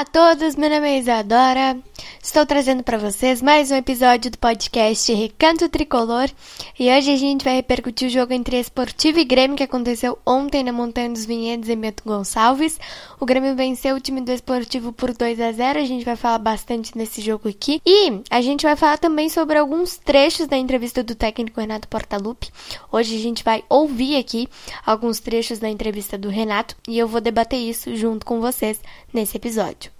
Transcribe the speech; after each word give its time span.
A 0.00 0.04
todos, 0.06 0.56
meu 0.56 0.70
nome 0.70 0.88
é 0.88 0.98
Isadora. 0.98 1.78
Estou 2.30 2.46
trazendo 2.46 2.84
para 2.84 2.96
vocês 2.96 3.42
mais 3.42 3.72
um 3.72 3.74
episódio 3.74 4.30
do 4.30 4.38
podcast 4.38 5.12
Recanto 5.12 5.68
Tricolor 5.68 6.30
e 6.78 6.88
hoje 6.88 7.10
a 7.12 7.16
gente 7.16 7.44
vai 7.44 7.56
repercutir 7.56 8.06
o 8.06 8.10
jogo 8.10 8.32
entre 8.32 8.56
Esportivo 8.56 9.18
e 9.18 9.24
Grêmio 9.24 9.56
que 9.56 9.64
aconteceu 9.64 10.16
ontem 10.24 10.62
na 10.62 10.72
Montanha 10.72 11.10
dos 11.10 11.26
Vinhedos 11.26 11.68
em 11.68 11.76
Bento 11.76 12.04
Gonçalves. 12.06 12.78
O 13.18 13.26
Grêmio 13.26 13.56
venceu 13.56 13.96
o 13.96 14.00
time 14.00 14.20
do 14.20 14.30
Esportivo 14.30 14.92
por 14.92 15.12
2 15.12 15.40
a 15.40 15.50
0. 15.50 15.80
A 15.80 15.84
gente 15.84 16.04
vai 16.04 16.14
falar 16.14 16.38
bastante 16.38 16.96
nesse 16.96 17.20
jogo 17.20 17.48
aqui 17.48 17.82
e 17.84 18.22
a 18.30 18.40
gente 18.40 18.62
vai 18.62 18.76
falar 18.76 18.98
também 18.98 19.28
sobre 19.28 19.58
alguns 19.58 19.98
trechos 19.98 20.46
da 20.46 20.56
entrevista 20.56 21.02
do 21.02 21.16
técnico 21.16 21.60
Renato 21.60 21.88
Portaluppi. 21.88 22.52
Hoje 22.92 23.16
a 23.16 23.20
gente 23.20 23.42
vai 23.42 23.64
ouvir 23.68 24.14
aqui 24.14 24.48
alguns 24.86 25.18
trechos 25.18 25.58
da 25.58 25.68
entrevista 25.68 26.16
do 26.16 26.28
Renato 26.28 26.76
e 26.86 26.96
eu 26.96 27.08
vou 27.08 27.20
debater 27.20 27.58
isso 27.58 27.96
junto 27.96 28.24
com 28.24 28.40
vocês 28.40 28.80
nesse 29.12 29.36
episódio. 29.36 29.99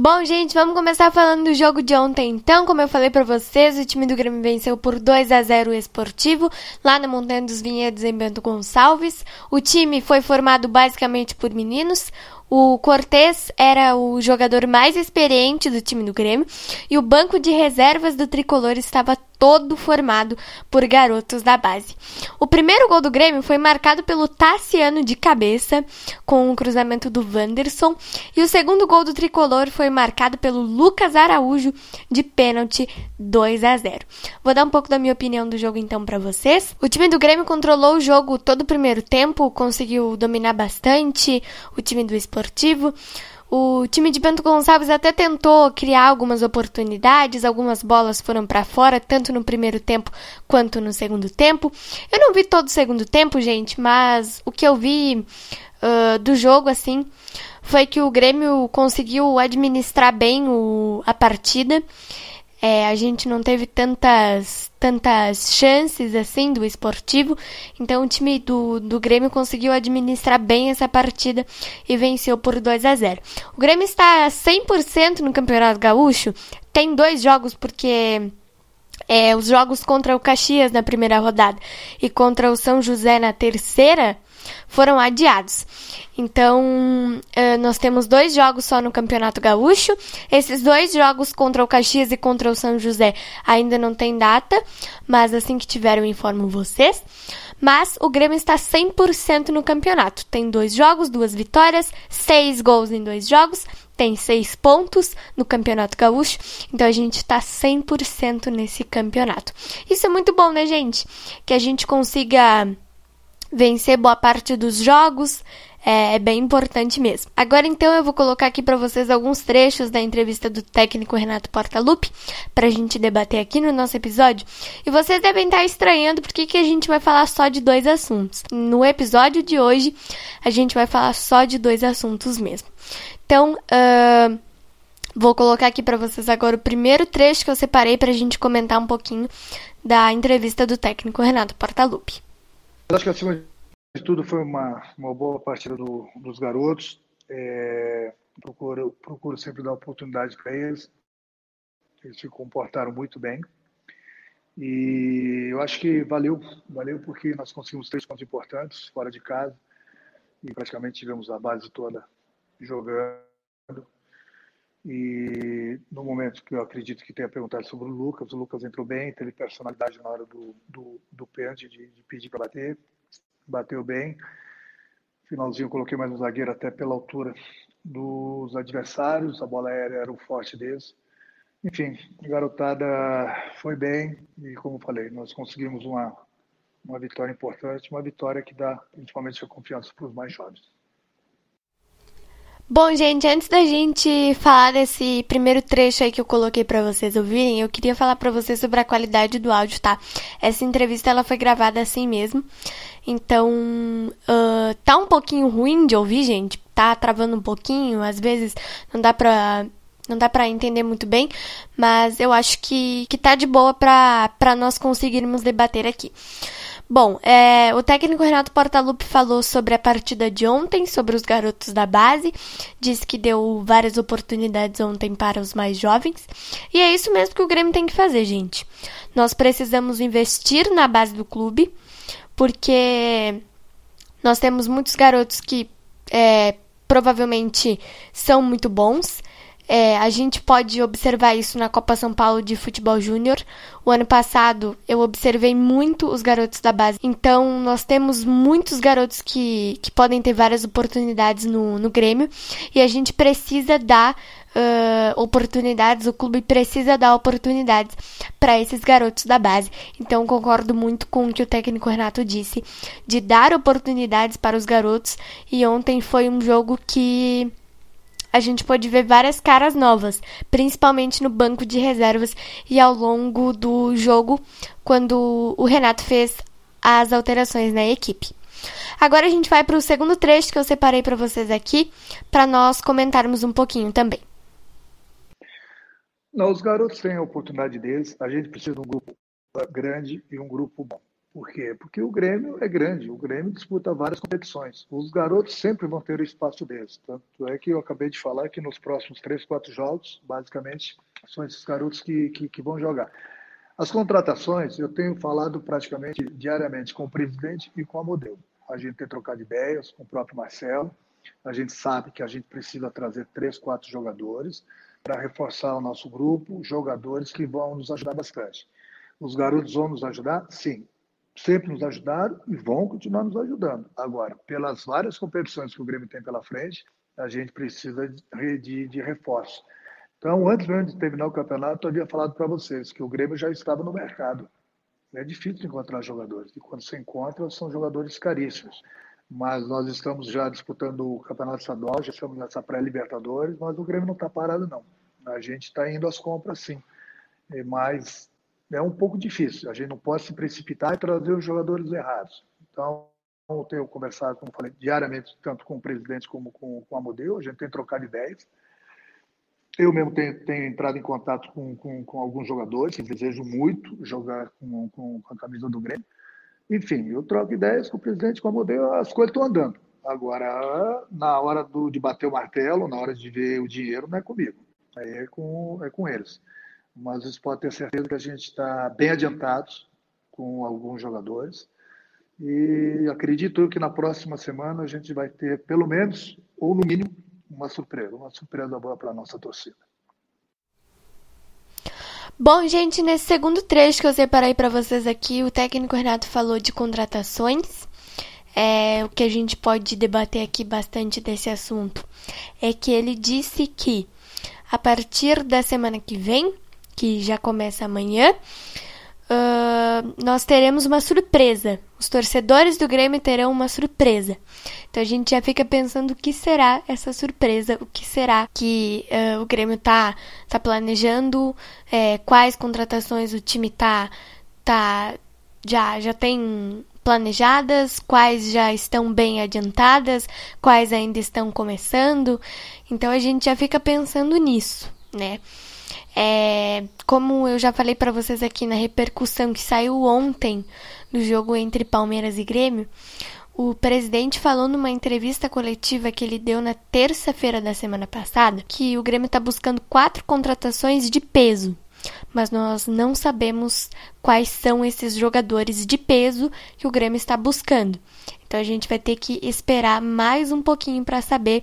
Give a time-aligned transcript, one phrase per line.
[0.00, 2.30] Bom, gente, vamos começar falando do jogo de ontem.
[2.30, 5.72] Então, como eu falei para vocês, o time do Grêmio venceu por 2 a 0
[5.72, 6.48] o Esportivo,
[6.84, 9.24] lá na Montanha dos Vinhedos, em Bento Gonçalves.
[9.50, 12.12] O time foi formado basicamente por meninos.
[12.48, 16.46] O Cortez era o jogador mais experiente do time do Grêmio
[16.88, 20.36] e o banco de reservas do tricolor estava todo formado
[20.70, 21.94] por garotos da base.
[22.40, 25.84] O primeiro gol do Grêmio foi marcado pelo Tassiano de cabeça,
[26.26, 27.94] com o um cruzamento do Wanderson,
[28.36, 31.72] e o segundo gol do tricolor foi marcado pelo Lucas Araújo
[32.10, 32.88] de pênalti
[33.18, 33.98] 2 a 0.
[34.42, 36.74] Vou dar um pouco da minha opinião do jogo então para vocês.
[36.82, 41.42] O time do Grêmio controlou o jogo todo o primeiro tempo, conseguiu dominar bastante
[41.76, 42.92] o time do Esportivo.
[43.50, 49.00] O time de Bento Gonçalves até tentou criar algumas oportunidades, algumas bolas foram para fora,
[49.00, 50.10] tanto no primeiro tempo
[50.46, 51.72] quanto no segundo tempo.
[52.12, 55.24] Eu não vi todo o segundo tempo, gente, mas o que eu vi
[55.82, 57.06] uh, do jogo, assim,
[57.62, 61.82] foi que o Grêmio conseguiu administrar bem o, a partida
[62.60, 67.36] é, a gente não teve tantas, tantas chances assim do esportivo,
[67.78, 71.46] então o time do, do Grêmio conseguiu administrar bem essa partida
[71.88, 73.20] e venceu por 2 a 0.
[73.56, 76.34] O Grêmio está 100% no Campeonato Gaúcho,
[76.72, 78.30] tem dois jogos porque
[79.06, 81.58] é, os jogos contra o Caxias na primeira rodada
[82.02, 84.16] e contra o São José na terceira
[84.66, 85.66] foram adiados.
[86.16, 89.96] Então, eh, nós temos dois jogos só no Campeonato Gaúcho.
[90.30, 93.14] Esses dois jogos contra o Caxias e contra o São José
[93.46, 94.60] ainda não tem data,
[95.06, 97.02] mas assim que tiver eu informo vocês.
[97.60, 100.26] Mas o Grêmio está 100% no campeonato.
[100.26, 103.64] Tem dois jogos, duas vitórias, seis gols em dois jogos,
[103.98, 106.38] tem seis pontos no Campeonato Gaúcho,
[106.72, 109.52] então a gente está 100% nesse campeonato.
[109.90, 111.04] Isso é muito bom, né, gente?
[111.44, 112.68] Que a gente consiga
[113.52, 115.42] vencer boa parte dos jogos.
[115.84, 117.30] É, é bem importante mesmo.
[117.36, 121.48] Agora então eu vou colocar aqui para vocês alguns trechos da entrevista do técnico Renato
[121.48, 122.10] Portaluppi
[122.54, 124.46] para a gente debater aqui no nosso episódio.
[124.84, 128.42] E vocês devem estar estranhando porque que a gente vai falar só de dois assuntos.
[128.50, 129.94] No episódio de hoje
[130.44, 132.68] a gente vai falar só de dois assuntos mesmo.
[133.24, 134.38] Então, uh,
[135.14, 138.38] vou colocar aqui para vocês agora o primeiro trecho que eu separei para a gente
[138.38, 139.28] comentar um pouquinho
[139.84, 142.27] da entrevista do técnico Renato Portaluppi.
[142.90, 143.34] Eu acho que acima
[143.94, 146.98] de tudo foi uma, uma boa partida do, dos garotos.
[147.28, 150.90] É, procuro, procuro sempre dar oportunidade para eles.
[152.02, 153.42] Eles se comportaram muito bem.
[154.56, 159.54] E eu acho que valeu, valeu porque nós conseguimos três pontos importantes fora de casa
[160.42, 162.02] e praticamente tivemos a base toda
[162.58, 163.86] jogando.
[164.90, 168.86] E no momento que eu acredito que tenha perguntado sobre o Lucas, o Lucas entrou
[168.86, 172.78] bem, teve personalidade na hora do, do, do pênalti, de, de pedir para bater,
[173.46, 174.16] bateu bem.
[175.28, 177.34] Finalzinho eu coloquei mais um zagueiro até pela altura
[177.84, 180.96] dos adversários, a bola aérea era o forte deles.
[181.62, 182.86] Enfim, a garotada
[183.60, 186.16] foi bem e, como falei, nós conseguimos uma,
[186.82, 190.77] uma vitória importante, uma vitória que dá principalmente a confiança para os mais jovens.
[192.70, 197.16] Bom, gente, antes da gente falar desse primeiro trecho aí que eu coloquei para vocês
[197.16, 199.98] ouvirem, eu queria falar para vocês sobre a qualidade do áudio, tá?
[200.38, 202.44] Essa entrevista ela foi gravada assim mesmo,
[203.06, 206.58] então uh, tá um pouquinho ruim de ouvir, gente.
[206.74, 208.54] Tá travando um pouquinho, às vezes
[208.92, 209.64] não dá pra
[210.06, 211.28] não dá para entender muito bem,
[211.76, 216.12] mas eu acho que, que tá de boa para nós conseguirmos debater aqui.
[216.90, 221.74] Bom, é, o técnico Renato Portaluppi falou sobre a partida de ontem, sobre os garotos
[221.74, 222.32] da base,
[222.80, 226.26] disse que deu várias oportunidades ontem para os mais jovens,
[226.72, 228.66] e é isso mesmo que o Grêmio tem que fazer, gente.
[229.14, 231.70] Nós precisamos investir na base do clube,
[232.34, 233.42] porque
[234.22, 235.68] nós temos muitos garotos que
[236.10, 236.54] é,
[236.86, 237.78] provavelmente
[238.14, 239.22] são muito bons,
[239.68, 243.36] é, a gente pode observar isso na Copa São Paulo de Futebol Júnior.
[243.84, 246.98] O ano passado eu observei muito os garotos da base.
[247.02, 252.30] Então nós temos muitos garotos que, que podem ter várias oportunidades no, no Grêmio
[252.74, 254.16] e a gente precisa dar
[254.56, 257.94] uh, oportunidades, o clube precisa dar oportunidades
[258.40, 259.70] para esses garotos da base.
[260.00, 262.64] Então concordo muito com o que o técnico Renato disse
[263.06, 265.18] de dar oportunidades para os garotos
[265.52, 267.52] e ontem foi um jogo que
[268.38, 272.34] a gente pôde ver várias caras novas, principalmente no banco de reservas
[272.70, 274.40] e ao longo do jogo,
[274.84, 276.38] quando o Renato fez
[276.80, 278.30] as alterações na equipe.
[279.00, 281.92] Agora a gente vai para o segundo trecho que eu separei para vocês aqui,
[282.30, 284.20] para nós comentarmos um pouquinho também.
[286.32, 289.12] Não, os garotos têm a oportunidade deles, a gente precisa de um grupo
[289.70, 291.00] grande e um grupo bom.
[291.38, 291.72] Por quê?
[291.72, 294.88] Porque o Grêmio é grande, o Grêmio disputa várias competições.
[294.90, 297.00] Os garotos sempre vão ter o espaço deles.
[297.06, 300.98] Tanto é que eu acabei de falar que nos próximos três, quatro jogos, basicamente,
[301.28, 303.12] são esses garotos que, que, que vão jogar.
[303.78, 308.40] As contratações, eu tenho falado praticamente diariamente com o presidente e com a modelo.
[308.68, 310.90] A gente tem trocado ideias com o próprio Marcelo.
[311.44, 314.66] A gente sabe que a gente precisa trazer três, quatro jogadores
[315.04, 318.68] para reforçar o nosso grupo, jogadores que vão nos ajudar bastante.
[319.20, 320.44] Os garotos vão nos ajudar?
[320.50, 320.84] Sim
[321.42, 323.88] sempre nos ajudaram e vão continuar nos ajudando.
[323.96, 326.84] Agora, pelas várias competições que o Grêmio tem pela frente,
[327.16, 329.62] a gente precisa de, de, de reforço.
[330.18, 333.36] Então, antes mesmo de terminar o campeonato, eu havia falado para vocês que o Grêmio
[333.36, 334.48] já estava no mercado.
[335.14, 338.82] É difícil encontrar jogadores, e quando se encontra, são jogadores caríssimos.
[339.30, 344.06] Mas nós estamos já disputando o campeonato estadual, já estamos nessa pré-Libertadores, mas o Grêmio
[344.06, 344.84] não está parado, não.
[345.26, 346.82] A gente está indo às compras, sim.
[347.66, 348.27] Mas
[348.72, 349.70] é um pouco difícil.
[349.70, 352.44] A gente não pode se precipitar e trazer os jogadores errados.
[352.70, 353.06] Então,
[353.48, 357.38] eu tenho conversado, como falei, diariamente, tanto com o presidente como com, com a Modelo,
[357.38, 358.46] a gente tem trocado ideias.
[359.78, 363.96] Eu mesmo tenho, tenho entrado em contato com, com, com, alguns jogadores que desejam muito
[364.04, 366.04] jogar com, com, a camisa do Grêmio.
[366.68, 369.78] Enfim, eu troco ideias com o presidente, com a Modelo, as coisas estão andando.
[370.04, 374.18] Agora, na hora do, de bater o martelo, na hora de ver o dinheiro, não
[374.18, 374.58] é comigo.
[374.96, 376.40] É com, é com eles
[377.00, 379.70] mas vocês podem ter certeza que a gente está bem adiantado
[380.30, 381.68] com alguns jogadores.
[382.40, 387.10] E acredito que na próxima semana a gente vai ter, pelo menos, ou no mínimo,
[387.50, 389.76] uma surpresa, uma surpresa boa para a nossa torcida.
[392.38, 396.60] Bom, gente, nesse segundo trecho que eu separei para vocês aqui, o técnico Renato falou
[396.60, 397.88] de contratações.
[398.54, 402.06] É, o que a gente pode debater aqui bastante desse assunto
[402.62, 404.08] é que ele disse que
[404.70, 406.54] a partir da semana que vem
[406.98, 411.78] que já começa amanhã, uh, nós teremos uma surpresa.
[411.96, 414.36] Os torcedores do Grêmio terão uma surpresa.
[414.90, 419.06] Então a gente já fica pensando o que será essa surpresa, o que será que
[419.12, 420.16] uh, o Grêmio tá,
[420.48, 421.54] tá planejando,
[421.90, 424.10] é, quais contratações o time tá,
[424.64, 425.14] tá
[425.64, 430.28] já, já tem planejadas, quais já estão bem adiantadas,
[430.60, 432.40] quais ainda estão começando.
[432.90, 435.38] Então a gente já fica pensando nisso, né?
[436.20, 440.64] É, como eu já falei para vocês aqui na repercussão que saiu ontem
[441.12, 442.88] do jogo entre Palmeiras e Grêmio,
[443.54, 448.98] o presidente falou numa entrevista coletiva que ele deu na terça-feira da semana passada que
[448.98, 451.78] o Grêmio está buscando quatro contratações de peso,
[452.34, 453.88] mas nós não sabemos
[454.20, 457.96] quais são esses jogadores de peso que o Grêmio está buscando.
[458.44, 461.62] Então a gente vai ter que esperar mais um pouquinho para saber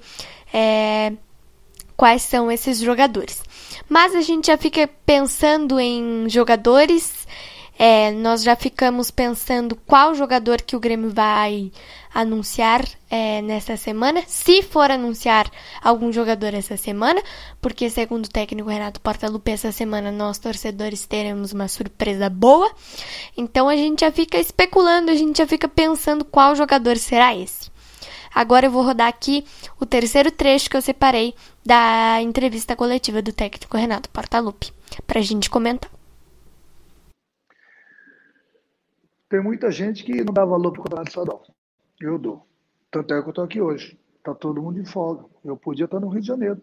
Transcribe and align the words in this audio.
é, 0.53 1.11
quais 1.97 2.21
são 2.21 2.49
esses 2.49 2.79
jogadores. 2.79 3.43
Mas 3.87 4.15
a 4.15 4.21
gente 4.21 4.47
já 4.47 4.57
fica 4.57 4.89
pensando 5.05 5.79
em 5.79 6.27
jogadores 6.29 7.25
É, 7.77 8.09
nós 8.11 8.41
já 8.41 8.55
ficamos 8.55 9.11
pensando 9.11 9.75
qual 9.85 10.15
jogador 10.15 10.61
que 10.61 10.77
o 10.77 10.79
Grêmio 10.79 11.09
vai 11.09 11.73
anunciar 12.13 12.81
é, 13.11 13.41
nessa 13.41 13.75
semana, 13.75 14.23
se 14.25 14.63
for 14.63 14.89
anunciar 14.89 15.51
algum 15.83 16.09
jogador 16.09 16.53
essa 16.53 16.77
semana, 16.77 17.21
porque 17.59 17.89
segundo 17.89 18.27
o 18.27 18.29
técnico 18.29 18.69
Renato 18.69 19.01
Portaluppi, 19.01 19.51
essa 19.51 19.73
semana 19.73 20.09
nós 20.09 20.37
torcedores 20.39 21.05
teremos 21.05 21.51
uma 21.51 21.67
surpresa 21.67 22.29
boa. 22.29 22.71
Então 23.35 23.67
a 23.67 23.75
gente 23.75 23.99
já 23.99 24.11
fica 24.11 24.37
especulando, 24.39 25.11
a 25.11 25.15
gente 25.15 25.39
já 25.39 25.45
fica 25.45 25.67
pensando 25.67 26.23
qual 26.23 26.55
jogador 26.55 26.95
será 26.95 27.35
esse. 27.35 27.74
Agora 28.35 28.65
eu 28.65 28.71
vou 28.71 28.83
rodar 28.83 29.07
aqui 29.07 29.45
o 29.79 29.85
terceiro 29.85 30.29
trecho 30.29 30.69
que 30.69 30.75
eu 30.75 30.81
separei 30.81 31.33
da 31.65 32.21
entrevista 32.21 32.75
coletiva 32.75 33.21
do 33.21 33.31
técnico 33.31 33.77
Renato 33.77 34.09
Portaluppi, 34.09 34.73
para 35.07 35.19
a 35.19 35.23
gente 35.23 35.49
comentar. 35.49 35.89
Tem 39.29 39.41
muita 39.41 39.71
gente 39.71 40.03
que 40.03 40.21
não 40.21 40.33
dá 40.33 40.43
valor 40.43 40.73
para 40.73 40.81
o 40.81 40.83
campeonato 40.83 41.09
estadual. 41.09 41.43
Eu 42.01 42.19
dou. 42.19 42.45
Tanto 42.91 43.13
é 43.13 43.21
que 43.21 43.27
eu 43.27 43.29
estou 43.29 43.43
aqui 43.45 43.61
hoje. 43.61 43.97
Está 44.17 44.35
todo 44.35 44.61
mundo 44.61 44.83
de 44.83 44.89
folga. 44.89 45.23
Eu 45.43 45.55
podia 45.55 45.85
estar 45.85 46.01
no 46.01 46.09
Rio 46.09 46.21
de 46.21 46.27
Janeiro. 46.27 46.61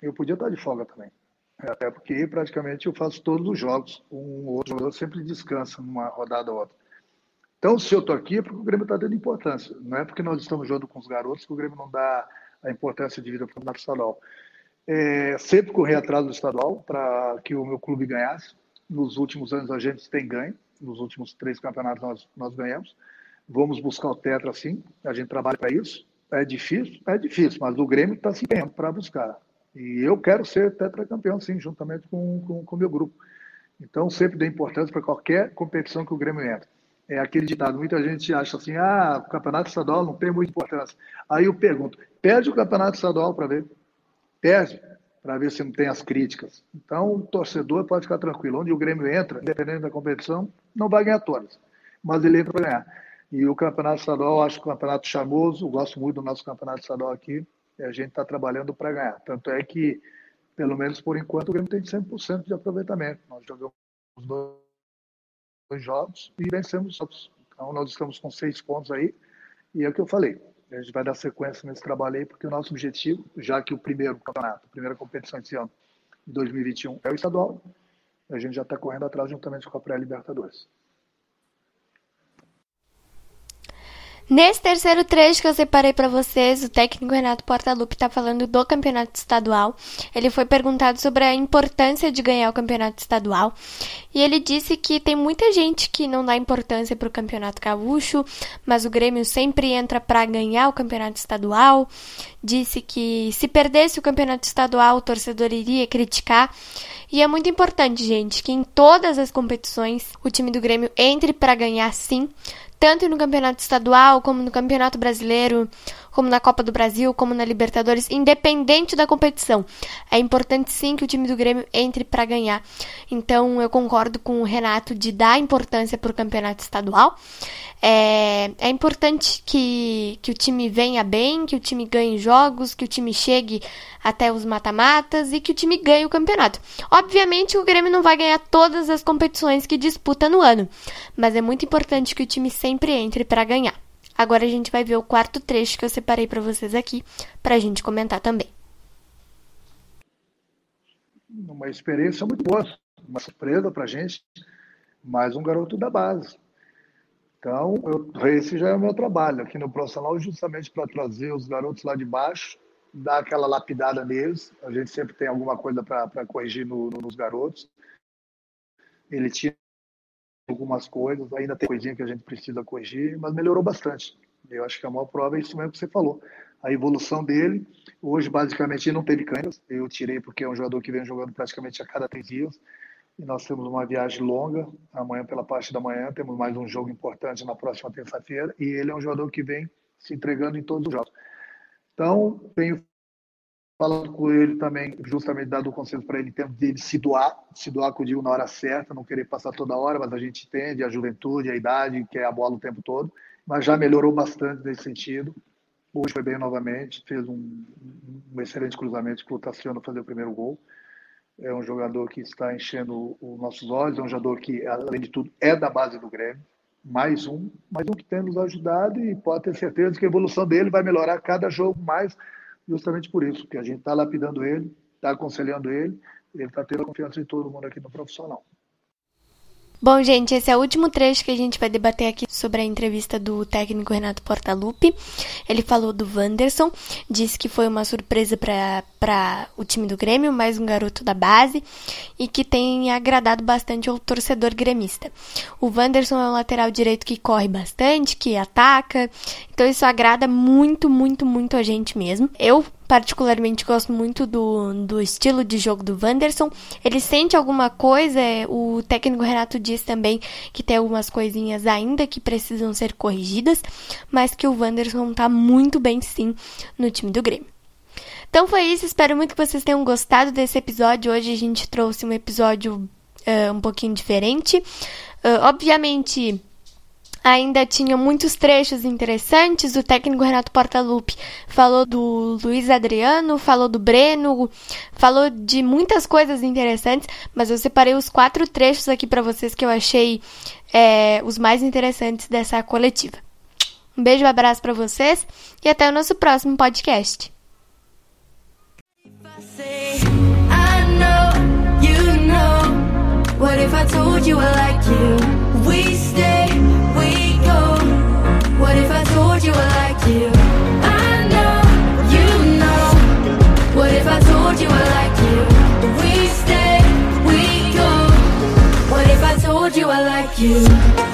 Eu 0.00 0.12
podia 0.12 0.34
estar 0.34 0.48
de 0.48 0.56
folga 0.56 0.84
também. 0.84 1.10
Até 1.58 1.90
porque 1.90 2.26
praticamente 2.28 2.86
eu 2.86 2.94
faço 2.94 3.20
todos 3.22 3.48
os 3.48 3.58
jogos. 3.58 4.04
Um 4.10 4.46
outro 4.46 4.70
jogador 4.70 4.92
sempre 4.92 5.24
descansa 5.24 5.82
numa 5.82 6.06
rodada 6.08 6.52
ou 6.52 6.60
outra. 6.60 6.76
Então, 7.58 7.78
se 7.78 7.94
eu 7.94 8.00
estou 8.00 8.14
aqui 8.14 8.38
é 8.38 8.42
porque 8.42 8.56
o 8.56 8.62
Grêmio 8.62 8.84
está 8.84 8.96
dando 8.96 9.14
importância. 9.14 9.74
Não 9.80 9.98
é 9.98 10.04
porque 10.04 10.22
nós 10.22 10.40
estamos 10.40 10.68
jogando 10.68 10.86
com 10.86 10.98
os 10.98 11.06
garotos 11.06 11.46
que 11.46 11.52
o 11.52 11.56
Grêmio 11.56 11.76
não 11.76 11.90
dá 11.90 12.28
a 12.62 12.70
importância 12.70 13.22
de 13.22 13.30
vida 13.30 13.46
para 13.46 13.72
o 13.72 13.76
estadual. 13.76 14.20
É, 14.86 15.36
sempre 15.38 15.72
correr 15.72 15.94
atrás 15.94 16.24
do 16.24 16.30
estadual 16.30 16.84
para 16.86 17.40
que 17.42 17.54
o 17.54 17.64
meu 17.64 17.78
clube 17.78 18.06
ganhasse. 18.06 18.54
Nos 18.88 19.16
últimos 19.16 19.52
anos 19.52 19.70
a 19.70 19.78
gente 19.78 20.08
tem 20.08 20.28
ganho. 20.28 20.54
Nos 20.80 21.00
últimos 21.00 21.32
três 21.32 21.58
campeonatos 21.58 22.02
nós, 22.02 22.28
nós 22.36 22.54
ganhamos. 22.54 22.94
Vamos 23.48 23.80
buscar 23.80 24.10
o 24.10 24.16
tetra, 24.16 24.52
sim. 24.52 24.82
A 25.04 25.12
gente 25.12 25.28
trabalha 25.28 25.56
para 25.56 25.72
isso. 25.72 26.06
É 26.30 26.44
difícil? 26.44 27.00
É 27.06 27.16
difícil, 27.16 27.58
mas 27.60 27.78
o 27.78 27.86
Grêmio 27.86 28.14
está 28.14 28.32
se 28.34 28.44
empenhando 28.44 28.72
para 28.72 28.92
buscar. 28.92 29.38
E 29.74 30.00
eu 30.02 30.18
quero 30.18 30.44
ser 30.44 30.74
tetracampeão, 30.76 31.40
sim, 31.40 31.60
juntamente 31.60 32.06
com 32.08 32.64
o 32.66 32.76
meu 32.76 32.90
grupo. 32.90 33.14
Então, 33.80 34.10
sempre 34.10 34.38
dei 34.38 34.48
importância 34.48 34.92
para 34.92 35.02
qualquer 35.02 35.52
competição 35.54 36.04
que 36.04 36.14
o 36.14 36.16
Grêmio 36.16 36.42
entra. 36.42 36.68
É 37.08 37.18
aquele 37.18 37.46
ditado, 37.46 37.78
muita 37.78 38.02
gente 38.02 38.34
acha 38.34 38.56
assim, 38.56 38.76
ah, 38.76 39.22
o 39.24 39.30
campeonato 39.30 39.68
estadual 39.68 40.04
não 40.04 40.14
tem 40.14 40.30
muita 40.30 40.50
importância. 40.50 40.96
Aí 41.28 41.44
eu 41.44 41.54
pergunto, 41.54 41.98
perde 42.20 42.50
o 42.50 42.54
campeonato 42.54 42.96
estadual 42.96 43.32
para 43.32 43.46
ver. 43.46 43.64
Perde, 44.40 44.80
para 45.22 45.38
ver 45.38 45.50
se 45.50 45.62
não 45.62 45.72
tem 45.72 45.88
as 45.88 46.02
críticas. 46.02 46.64
Então, 46.74 47.14
o 47.14 47.22
torcedor 47.22 47.84
pode 47.84 48.06
ficar 48.06 48.18
tranquilo. 48.18 48.60
Onde 48.60 48.72
o 48.72 48.76
Grêmio 48.76 49.06
entra, 49.06 49.40
independente 49.40 49.80
da 49.80 49.90
competição, 49.90 50.48
não 50.74 50.88
vai 50.88 51.04
ganhar 51.04 51.20
todas. 51.20 51.58
Mas 52.02 52.24
ele 52.24 52.40
entra 52.40 52.52
para 52.52 52.64
ganhar. 52.64 52.86
E 53.30 53.46
o 53.46 53.54
campeonato 53.54 54.00
estadual, 54.00 54.42
acho 54.42 54.60
que 54.60 54.68
o 54.68 54.72
campeonato 54.72 55.08
charmoso, 55.08 55.68
gosto 55.68 55.98
muito 55.98 56.16
do 56.16 56.22
nosso 56.22 56.44
campeonato 56.44 56.80
estadual 56.80 57.10
aqui, 57.12 57.44
e 57.78 57.82
a 57.82 57.90
gente 57.90 58.08
está 58.08 58.24
trabalhando 58.24 58.72
para 58.72 58.92
ganhar. 58.92 59.20
Tanto 59.24 59.50
é 59.50 59.62
que, 59.62 60.00
pelo 60.54 60.76
menos 60.76 61.00
por 61.00 61.16
enquanto, 61.16 61.48
o 61.48 61.52
Grêmio 61.52 61.70
tem 61.70 61.82
100% 61.82 62.44
de 62.44 62.54
aproveitamento. 62.54 63.20
Nós 63.28 63.44
jogamos 63.46 63.74
dois 64.18 64.65
jogos 65.74 66.32
e 66.38 66.44
vencemos 66.50 66.98
todos. 66.98 67.30
Então, 67.52 67.72
nós 67.72 67.90
estamos 67.90 68.18
com 68.18 68.30
seis 68.30 68.60
pontos 68.60 68.90
aí, 68.90 69.14
e 69.74 69.84
é 69.84 69.88
o 69.88 69.92
que 69.92 70.00
eu 70.00 70.06
falei. 70.06 70.40
A 70.70 70.76
gente 70.76 70.92
vai 70.92 71.04
dar 71.04 71.14
sequência 71.14 71.68
nesse 71.68 71.82
trabalho 71.82 72.16
aí, 72.16 72.24
porque 72.24 72.46
o 72.46 72.50
nosso 72.50 72.72
objetivo, 72.72 73.24
já 73.36 73.62
que 73.62 73.72
o 73.72 73.78
primeiro 73.78 74.18
campeonato, 74.18 74.66
a 74.66 74.68
primeira 74.68 74.94
competição 74.94 75.38
esse 75.38 75.56
ano, 75.56 75.70
de 76.26 76.32
2021, 76.32 77.00
é 77.04 77.10
o 77.10 77.14
estadual, 77.14 77.62
a 78.30 78.38
gente 78.38 78.54
já 78.54 78.62
está 78.62 78.76
correndo 78.76 79.04
atrás 79.04 79.30
juntamente 79.30 79.68
com 79.68 79.78
a 79.78 79.80
pré-Libertadores. 79.80 80.68
Nesse 84.28 84.60
terceiro 84.60 85.04
trecho 85.04 85.40
que 85.40 85.46
eu 85.46 85.54
separei 85.54 85.92
para 85.92 86.08
vocês, 86.08 86.64
o 86.64 86.68
técnico 86.68 87.14
Renato 87.14 87.44
Portaluppi 87.44 87.94
está 87.94 88.08
falando 88.08 88.44
do 88.44 88.66
campeonato 88.66 89.12
estadual. 89.14 89.76
Ele 90.12 90.30
foi 90.30 90.44
perguntado 90.44 91.00
sobre 91.00 91.22
a 91.22 91.32
importância 91.32 92.10
de 92.10 92.22
ganhar 92.22 92.50
o 92.50 92.52
campeonato 92.52 93.00
estadual 93.00 93.54
e 94.12 94.20
ele 94.20 94.40
disse 94.40 94.76
que 94.76 94.98
tem 94.98 95.14
muita 95.14 95.52
gente 95.52 95.88
que 95.90 96.08
não 96.08 96.24
dá 96.24 96.36
importância 96.36 96.96
para 96.96 97.06
o 97.06 97.10
campeonato 97.10 97.62
gaúcho, 97.62 98.24
mas 98.64 98.84
o 98.84 98.90
Grêmio 98.90 99.24
sempre 99.24 99.72
entra 99.72 100.00
para 100.00 100.24
ganhar 100.24 100.68
o 100.68 100.72
campeonato 100.72 101.18
estadual. 101.18 101.88
Disse 102.42 102.80
que 102.80 103.30
se 103.32 103.46
perdesse 103.46 104.00
o 104.00 104.02
campeonato 104.02 104.44
estadual, 104.44 104.96
o 104.96 105.02
torcedor 105.02 105.52
iria 105.52 105.86
criticar. 105.86 106.52
E 107.12 107.22
é 107.22 107.26
muito 107.28 107.48
importante, 107.48 108.04
gente, 108.04 108.42
que 108.42 108.50
em 108.50 108.64
todas 108.64 109.18
as 109.18 109.30
competições 109.30 110.06
o 110.24 110.30
time 110.30 110.50
do 110.50 110.60
Grêmio 110.60 110.90
entre 110.96 111.32
para 111.32 111.54
ganhar 111.54 111.92
sim 111.92 112.28
tanto 112.78 113.08
no 113.08 113.16
campeonato 113.16 113.60
estadual, 113.60 114.22
como 114.22 114.42
no 114.42 114.50
campeonato 114.50 114.98
brasileiro, 114.98 115.68
como 116.16 116.30
na 116.30 116.40
Copa 116.40 116.62
do 116.62 116.72
Brasil, 116.72 117.12
como 117.12 117.34
na 117.34 117.44
Libertadores, 117.44 118.08
independente 118.10 118.96
da 118.96 119.06
competição. 119.06 119.66
É 120.10 120.18
importante 120.18 120.72
sim 120.72 120.96
que 120.96 121.04
o 121.04 121.06
time 121.06 121.28
do 121.28 121.36
Grêmio 121.36 121.66
entre 121.74 122.04
para 122.04 122.24
ganhar. 122.24 122.62
Então 123.10 123.60
eu 123.60 123.68
concordo 123.68 124.18
com 124.18 124.40
o 124.40 124.42
Renato 124.42 124.94
de 124.94 125.12
dar 125.12 125.38
importância 125.38 125.98
para 125.98 126.10
o 126.10 126.14
campeonato 126.14 126.62
estadual. 126.62 127.16
É, 127.82 128.50
é 128.58 128.70
importante 128.70 129.42
que, 129.44 130.18
que 130.22 130.30
o 130.30 130.34
time 130.34 130.70
venha 130.70 131.04
bem, 131.04 131.44
que 131.44 131.54
o 131.54 131.60
time 131.60 131.84
ganhe 131.84 132.16
jogos, 132.16 132.74
que 132.74 132.86
o 132.86 132.88
time 132.88 133.12
chegue 133.12 133.60
até 134.02 134.32
os 134.32 134.42
mata-matas 134.42 135.34
e 135.34 135.40
que 135.40 135.52
o 135.52 135.54
time 135.54 135.76
ganhe 135.76 136.06
o 136.06 136.08
campeonato. 136.08 136.58
Obviamente, 136.90 137.58
o 137.58 137.64
Grêmio 137.64 137.92
não 137.92 138.02
vai 138.02 138.16
ganhar 138.16 138.38
todas 138.38 138.88
as 138.88 139.02
competições 139.02 139.66
que 139.66 139.76
disputa 139.76 140.30
no 140.30 140.40
ano, 140.40 140.66
mas 141.14 141.36
é 141.36 141.42
muito 141.42 141.66
importante 141.66 142.14
que 142.14 142.22
o 142.22 142.26
time 142.26 142.48
sempre 142.48 142.92
entre 142.92 143.22
para 143.22 143.44
ganhar. 143.44 143.85
Agora 144.16 144.44
a 144.44 144.48
gente 144.48 144.70
vai 144.70 144.84
ver 144.84 144.96
o 144.96 145.02
quarto 145.02 145.40
trecho 145.40 145.78
que 145.78 145.84
eu 145.84 145.88
separei 145.88 146.26
para 146.26 146.40
vocês 146.40 146.74
aqui, 146.74 147.04
para 147.42 147.54
a 147.54 147.58
gente 147.58 147.82
comentar 147.82 148.20
também. 148.20 148.48
Uma 151.28 151.68
experiência 151.68 152.26
muito 152.26 152.42
boa, 152.42 152.64
uma 153.06 153.20
surpresa 153.20 153.70
para 153.70 153.84
a 153.84 153.86
gente, 153.86 154.24
mais 155.04 155.36
um 155.36 155.42
garoto 155.42 155.76
da 155.76 155.90
base 155.90 156.38
então, 157.46 157.76
eu, 157.84 158.26
esse 158.26 158.58
já 158.58 158.70
é 158.70 158.74
o 158.74 158.80
meu 158.80 158.92
trabalho 158.92 159.42
aqui 159.42 159.56
no 159.56 159.70
profissional, 159.70 160.18
justamente 160.18 160.68
para 160.68 160.84
trazer 160.88 161.32
os 161.32 161.46
garotos 161.46 161.84
lá 161.84 161.94
de 161.94 162.04
baixo, 162.04 162.58
dar 162.92 163.18
aquela 163.18 163.46
lapidada 163.46 164.04
neles. 164.04 164.52
A 164.64 164.72
gente 164.72 164.90
sempre 164.90 165.14
tem 165.14 165.28
alguma 165.28 165.56
coisa 165.56 165.80
para 165.80 166.26
corrigir 166.26 166.66
no, 166.66 166.90
no, 166.90 167.00
nos 167.00 167.14
garotos. 167.14 167.70
Ele 169.08 169.30
tinha 169.30 169.54
algumas 170.48 170.88
coisas, 170.88 171.32
ainda 171.32 171.56
tem 171.56 171.66
coisinha 171.66 171.94
que 171.94 172.02
a 172.02 172.06
gente 172.06 172.22
precisa 172.22 172.62
corrigir, 172.62 173.18
mas 173.18 173.34
melhorou 173.34 173.62
bastante. 173.62 174.16
Eu 174.48 174.64
acho 174.64 174.80
que 174.80 174.86
a 174.86 174.90
maior 174.90 175.06
prova 175.06 175.36
é 175.36 175.40
isso 175.40 175.56
mesmo 175.56 175.72
que 175.72 175.78
você 175.78 175.88
falou. 175.88 176.22
A 176.62 176.72
evolução 176.72 177.24
dele, 177.24 177.66
hoje 178.00 178.30
basicamente 178.30 178.88
ele 178.88 178.96
não 178.96 179.04
teve 179.04 179.24
câimbras, 179.24 179.60
eu 179.68 179.88
tirei 179.88 180.20
porque 180.20 180.44
é 180.44 180.48
um 180.48 180.54
jogador 180.54 180.80
que 180.80 180.92
vem 180.92 181.04
jogando 181.04 181.32
praticamente 181.32 181.82
a 181.82 181.86
cada 181.86 182.08
três 182.08 182.26
dias 182.26 182.58
e 183.18 183.24
nós 183.24 183.46
temos 183.46 183.66
uma 183.66 183.84
viagem 183.86 184.22
longa, 184.22 184.68
amanhã 184.92 185.24
pela 185.24 185.42
parte 185.42 185.72
da 185.72 185.80
manhã, 185.80 186.12
temos 186.12 186.36
mais 186.36 186.56
um 186.56 186.68
jogo 186.68 186.90
importante 186.90 187.44
na 187.46 187.54
próxima 187.54 187.90
terça-feira, 187.90 188.54
e 188.58 188.64
ele 188.64 188.90
é 188.90 188.94
um 188.94 189.00
jogador 189.00 189.30
que 189.30 189.42
vem 189.42 189.68
se 189.98 190.14
entregando 190.14 190.58
em 190.58 190.62
todos 190.62 190.86
os 190.86 190.92
jogos. 190.92 191.10
Então, 191.94 192.38
tenho 192.54 192.84
falado 193.78 194.12
com 194.12 194.30
ele 194.30 194.56
também, 194.56 194.96
justamente 195.04 195.48
dado 195.48 195.68
o 195.68 195.72
conselho 195.72 196.02
para 196.02 196.18
ele, 196.18 196.32
tempo 196.32 196.52
de 196.54 196.80
se 196.80 196.98
doar, 196.98 197.36
se 197.54 197.70
doar 197.70 197.92
com 197.92 198.02
o 198.02 198.06
digo 198.06 198.22
na 198.22 198.30
hora 198.30 198.46
certa, 198.46 198.94
não 198.94 199.04
querer 199.04 199.26
passar 199.26 199.52
toda 199.52 199.76
hora, 199.76 199.98
mas 199.98 200.12
a 200.12 200.18
gente 200.18 200.46
entende 200.46 200.82
a 200.82 200.88
juventude, 200.88 201.50
a 201.50 201.56
idade, 201.56 202.06
que 202.10 202.18
é 202.18 202.24
a 202.24 202.32
bola 202.32 202.56
o 202.56 202.60
tempo 202.60 202.80
todo, 202.82 203.12
mas 203.46 203.64
já 203.64 203.76
melhorou 203.76 204.12
bastante 204.12 204.64
nesse 204.64 204.82
sentido. 204.82 205.34
Hoje 205.92 206.12
foi 206.12 206.22
bem 206.22 206.38
novamente, 206.38 207.04
fez 207.06 207.28
um, 207.28 207.64
um 208.34 208.40
excelente 208.40 208.76
cruzamento 208.76 209.24
que 209.24 209.38
Tassiano 209.38 209.80
fazer 209.80 210.00
o 210.00 210.04
primeiro 210.04 210.32
gol 210.32 210.58
é 211.38 211.52
um 211.52 211.62
jogador 211.62 212.08
que 212.08 212.20
está 212.20 212.54
enchendo 212.54 213.16
os 213.20 213.38
nossos 213.38 213.70
olhos, 213.70 213.98
é 213.98 214.02
um 214.02 214.08
jogador 214.08 214.40
que, 214.40 214.66
além 214.66 215.00
de 215.00 215.10
tudo, 215.10 215.30
é 215.40 215.54
da 215.54 215.68
base 215.68 215.98
do 215.98 216.08
Grêmio. 216.08 216.42
Mais 216.84 217.26
um, 217.26 217.50
mais 217.70 217.86
um 217.88 217.94
que 217.94 218.04
tem 218.04 218.22
nos 218.22 218.38
ajudado 218.38 219.00
e 219.00 219.14
pode 219.14 219.44
ter 219.44 219.56
certeza 219.56 219.98
que 219.98 220.04
a 220.04 220.08
evolução 220.08 220.46
dele 220.46 220.70
vai 220.70 220.82
melhorar 220.82 221.20
cada 221.20 221.50
jogo 221.50 221.80
mais, 221.82 222.16
justamente 222.68 223.10
por 223.10 223.24
isso, 223.24 223.46
que 223.46 223.56
a 223.56 223.62
gente 223.62 223.78
está 223.78 223.94
lapidando 223.94 224.44
ele, 224.44 224.74
está 224.94 225.10
aconselhando 225.10 225.70
ele, 225.70 225.98
ele 226.34 226.44
está 226.44 226.64
tendo 226.64 226.82
a 226.82 226.86
confiança 226.86 227.20
de 227.20 227.26
todo 227.26 227.50
mundo 227.50 227.66
aqui 227.66 227.80
no 227.80 227.90
profissional. 227.90 228.44
Bom, 229.80 230.02
gente, 230.02 230.34
esse 230.34 230.50
é 230.50 230.56
o 230.56 230.60
último 230.60 230.88
trecho 230.88 231.22
que 231.22 231.30
a 231.30 231.36
gente 231.36 231.60
vai 231.60 231.68
debater 231.68 232.08
aqui 232.08 232.24
sobre 232.28 232.62
a 232.62 232.64
entrevista 232.64 233.18
do 233.18 233.44
técnico 233.44 233.92
Renato 233.92 234.22
Portaluppi. 234.22 234.94
Ele 235.46 235.60
falou 235.60 235.92
do 235.92 236.08
Wanderson, 236.16 236.72
disse 237.10 237.38
que 237.38 237.48
foi 237.48 237.68
uma 237.68 237.84
surpresa 237.84 238.38
para 238.38 238.82
para 239.06 239.46
o 239.56 239.64
time 239.64 239.86
do 239.86 239.96
Grêmio, 239.96 240.32
mais 240.32 240.58
um 240.58 240.66
garoto 240.66 241.04
da 241.04 241.14
base 241.14 241.62
e 242.18 242.26
que 242.26 242.42
tem 242.42 242.90
agradado 242.90 243.44
bastante 243.44 243.88
ao 243.88 244.00
torcedor 244.00 244.52
gremista. 244.52 245.12
O 245.60 245.70
Wanderson 245.72 246.16
é 246.16 246.28
um 246.28 246.32
lateral 246.32 246.72
direito 246.72 247.06
que 247.06 247.16
corre 247.16 247.46
bastante, 247.46 248.16
que 248.16 248.36
ataca, 248.36 249.08
então 249.54 249.64
isso 249.64 249.86
agrada 249.86 250.26
muito, 250.26 250.90
muito, 250.90 251.24
muito 251.24 251.56
a 251.56 251.62
gente 251.62 251.96
mesmo. 251.96 252.28
Eu 252.36 252.64
particularmente 252.88 253.64
gosto 253.64 253.92
muito 253.92 254.26
do, 254.26 254.74
do 254.74 255.00
estilo 255.00 255.44
de 255.44 255.56
jogo 255.56 255.84
do 255.84 255.96
Wanderson. 256.02 256.50
Ele 256.84 256.98
sente 256.98 257.36
alguma 257.36 257.70
coisa, 257.70 258.18
é, 258.18 258.44
o 258.48 258.82
técnico 258.82 259.22
Renato 259.22 259.56
diz 259.60 259.82
também 259.82 260.18
que 260.52 260.64
tem 260.64 260.78
algumas 260.78 261.08
coisinhas 261.08 261.64
ainda 261.64 262.08
que 262.08 262.18
precisam 262.18 262.74
ser 262.74 262.92
corrigidas, 262.94 263.62
mas 264.10 264.34
que 264.34 264.48
o 264.48 264.58
Wanderson 264.58 265.14
tá 265.14 265.28
muito 265.28 265.78
bem 265.78 266.00
sim 266.00 266.34
no 266.76 266.90
time 266.90 267.12
do 267.12 267.22
Grêmio. 267.22 267.55
Então 268.30 268.46
foi 268.46 268.62
isso, 268.62 268.84
espero 268.84 269.16
muito 269.16 269.34
que 269.34 269.46
vocês 269.46 269.64
tenham 269.64 269.84
gostado 269.84 270.30
desse 270.30 270.58
episódio. 270.58 271.12
Hoje 271.12 271.32
a 271.32 271.36
gente 271.36 271.68
trouxe 271.68 272.04
um 272.04 272.12
episódio 272.12 272.88
uh, 273.26 273.52
um 273.52 273.60
pouquinho 273.60 273.94
diferente. 273.94 274.58
Uh, 274.58 275.42
obviamente, 275.42 276.40
ainda 277.26 277.66
tinha 277.66 277.96
muitos 277.96 278.36
trechos 278.36 278.84
interessantes. 278.84 279.74
O 279.74 279.82
técnico 279.82 280.22
Renato 280.22 280.52
Portaluppi 280.52 281.16
falou 281.48 281.84
do 281.84 282.38
Luiz 282.42 282.70
Adriano, 282.70 283.36
falou 283.36 283.68
do 283.68 283.78
Breno, 283.78 284.48
falou 284.92 285.28
de 285.28 285.62
muitas 285.62 286.06
coisas 286.06 286.42
interessantes, 286.42 287.08
mas 287.34 287.50
eu 287.50 287.58
separei 287.58 287.94
os 287.94 288.08
quatro 288.08 288.46
trechos 288.46 288.88
aqui 288.88 289.06
para 289.06 289.22
vocês 289.22 289.54
que 289.54 289.64
eu 289.64 289.68
achei 289.68 290.20
é, 290.72 291.20
os 291.24 291.36
mais 291.36 291.62
interessantes 291.62 292.28
dessa 292.28 292.62
coletiva. 292.62 293.16
Um 293.98 294.02
beijo, 294.02 294.24
um 294.24 294.28
abraço 294.28 294.62
para 294.62 294.72
vocês 294.72 295.26
e 295.64 295.68
até 295.68 295.88
o 295.88 295.92
nosso 295.92 296.14
próximo 296.14 296.56
podcast. 296.56 297.35
What 303.38 303.58
if 303.58 303.74
I 303.74 303.84
told 303.84 304.26
you 304.26 304.38
I 304.38 304.50
like 304.52 304.86
you? 304.86 305.16
We 305.68 305.94
stay, 305.94 306.46
we 306.96 307.36
go. 307.44 307.76
What 308.58 308.76
if 308.76 308.90
I 308.90 309.04
told 309.04 309.44
you 309.44 309.52
I 309.52 309.66
like 309.80 310.06
you? 310.08 310.30
I 310.82 311.28
know, 311.34 311.56
you 312.16 312.26
know. 312.60 313.78
What 313.78 313.92
if 313.92 314.06
I 314.06 314.18
told 314.20 314.58
you 314.58 314.68
I 314.70 314.84
like 314.98 315.16
you? 315.26 315.38
We 316.00 316.28
stay, 316.28 316.80
we 317.28 317.74
go. 317.74 317.90
What 318.90 319.06
if 319.10 319.22
I 319.22 319.36
told 319.36 319.76
you 319.76 319.90
I 319.90 320.00
like 320.00 320.38
you? 320.38 321.05